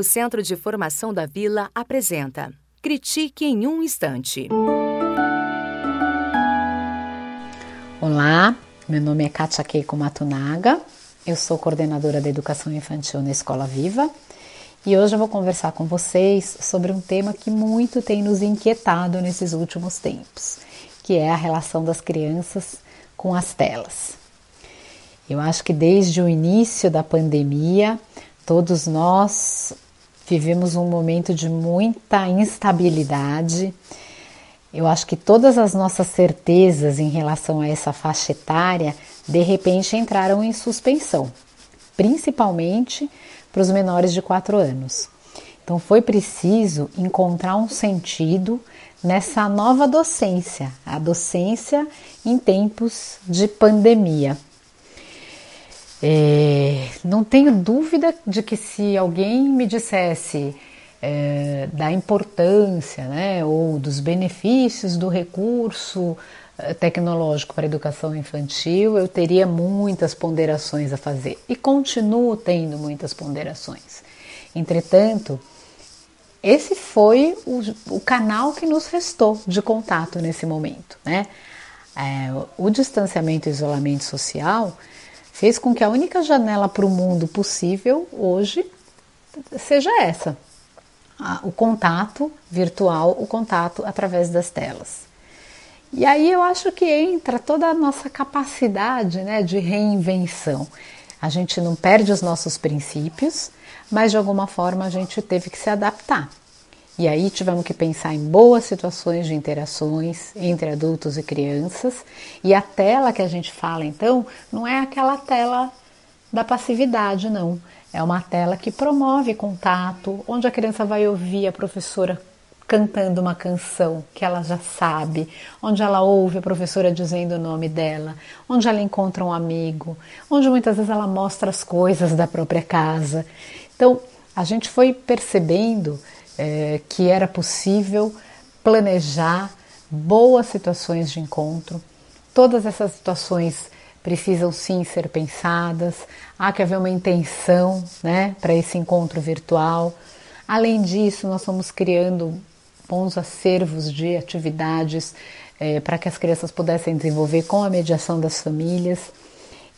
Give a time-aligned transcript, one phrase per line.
[0.00, 4.48] O Centro de Formação da Vila apresenta Critique em um Instante.
[8.00, 8.56] Olá,
[8.88, 10.80] meu nome é Kátia Keiko Matunaga,
[11.26, 14.08] eu sou coordenadora da Educação Infantil na Escola Viva
[14.86, 19.20] e hoje eu vou conversar com vocês sobre um tema que muito tem nos inquietado
[19.20, 20.60] nesses últimos tempos,
[21.02, 22.76] que é a relação das crianças
[23.18, 24.14] com as telas.
[25.28, 28.00] Eu acho que desde o início da pandemia,
[28.50, 29.72] Todos nós
[30.30, 33.74] vivemos um momento de muita instabilidade.
[34.72, 38.94] Eu acho que todas as nossas certezas em relação a essa faixa etária
[39.26, 41.32] de repente entraram em suspensão,
[41.96, 43.10] principalmente
[43.52, 45.08] para os menores de 4 anos.
[45.64, 48.60] Então foi preciso encontrar um sentido
[49.02, 51.86] nessa nova docência, a docência
[52.24, 54.36] em tempos de pandemia.
[56.02, 60.56] É, não tenho dúvida de que se alguém me dissesse
[61.02, 66.16] é, da importância né, ou dos benefícios do recurso
[66.58, 72.78] é, tecnológico para a educação infantil, eu teria muitas ponderações a fazer e continuo tendo
[72.78, 74.02] muitas ponderações.
[74.54, 75.38] Entretanto,
[76.42, 77.60] esse foi o,
[77.96, 80.98] o canal que nos restou de contato nesse momento.
[81.04, 81.26] Né?
[81.94, 84.76] É, o distanciamento e isolamento social
[85.40, 88.62] fez com que a única janela para o mundo possível hoje
[89.58, 90.36] seja essa:
[91.42, 95.08] o contato virtual, o contato através das telas.
[95.94, 100.68] E aí eu acho que entra toda a nossa capacidade né, de reinvenção.
[101.22, 103.50] A gente não perde os nossos princípios,
[103.90, 106.28] mas de alguma forma a gente teve que se adaptar.
[107.00, 112.04] E aí tivemos que pensar em boas situações de interações entre adultos e crianças.
[112.44, 115.72] E a tela que a gente fala, então, não é aquela tela
[116.30, 117.58] da passividade, não.
[117.90, 122.20] É uma tela que promove contato, onde a criança vai ouvir a professora
[122.68, 125.26] cantando uma canção que ela já sabe,
[125.62, 128.14] onde ela ouve a professora dizendo o nome dela,
[128.46, 129.96] onde ela encontra um amigo,
[130.30, 133.24] onde muitas vezes ela mostra as coisas da própria casa.
[133.74, 133.98] Então,
[134.36, 135.98] a gente foi percebendo
[136.40, 138.14] é, que era possível
[138.64, 139.52] planejar
[139.90, 141.82] boas situações de encontro.
[142.32, 143.66] Todas essas situações
[144.02, 145.96] precisam sim ser pensadas,
[146.38, 149.92] há que haver uma intenção né, para esse encontro virtual.
[150.48, 152.40] Além disso, nós estamos criando
[152.88, 155.14] bons acervos de atividades
[155.60, 159.12] é, para que as crianças pudessem desenvolver com a mediação das famílias.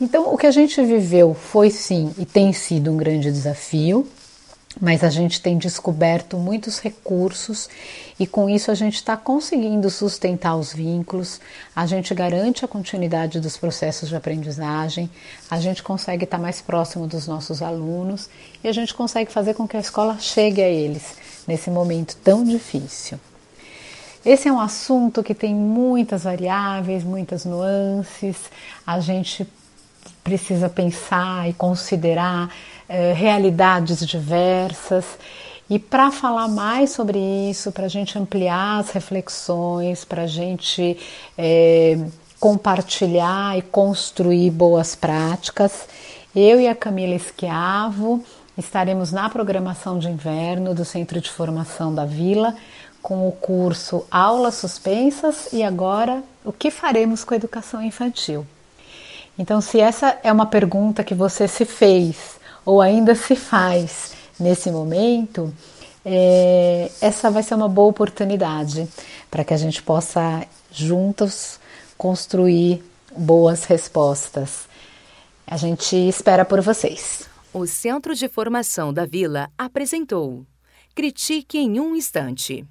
[0.01, 4.07] Então, o que a gente viveu foi sim e tem sido um grande desafio,
[4.81, 7.69] mas a gente tem descoberto muitos recursos
[8.19, 11.41] e com isso a gente está conseguindo sustentar os vínculos,
[11.75, 15.11] a gente garante a continuidade dos processos de aprendizagem,
[15.51, 18.31] a gente consegue estar mais próximo dos nossos alunos
[18.65, 21.17] e a gente consegue fazer com que a escola chegue a eles
[21.47, 23.19] nesse momento tão difícil.
[24.25, 28.37] Esse é um assunto que tem muitas variáveis, muitas nuances,
[28.87, 29.47] a gente
[30.23, 32.49] precisa pensar e considerar
[32.95, 35.07] eh, realidades diversas.
[35.71, 40.99] E para falar mais sobre isso, para a gente ampliar as reflexões, para a gente
[41.39, 41.99] é,
[42.39, 45.89] compartilhar e construir boas práticas,
[46.37, 48.23] eu e a Camila Esquiavo
[48.59, 52.55] estaremos na programação de inverno do Centro de Formação da Vila
[53.01, 58.47] com o curso Aulas Suspensas e agora o que faremos com a educação infantil.
[59.39, 64.71] Então, se essa é uma pergunta que você se fez ou ainda se faz nesse
[64.71, 65.53] momento,
[66.05, 68.89] é, essa vai ser uma boa oportunidade
[69.31, 71.61] para que a gente possa juntos
[71.97, 72.83] construir
[73.17, 74.67] boas respostas.
[75.47, 77.29] A gente espera por vocês.
[77.53, 80.47] O Centro de Formação da Vila apresentou
[80.95, 82.67] Critique em um Instante.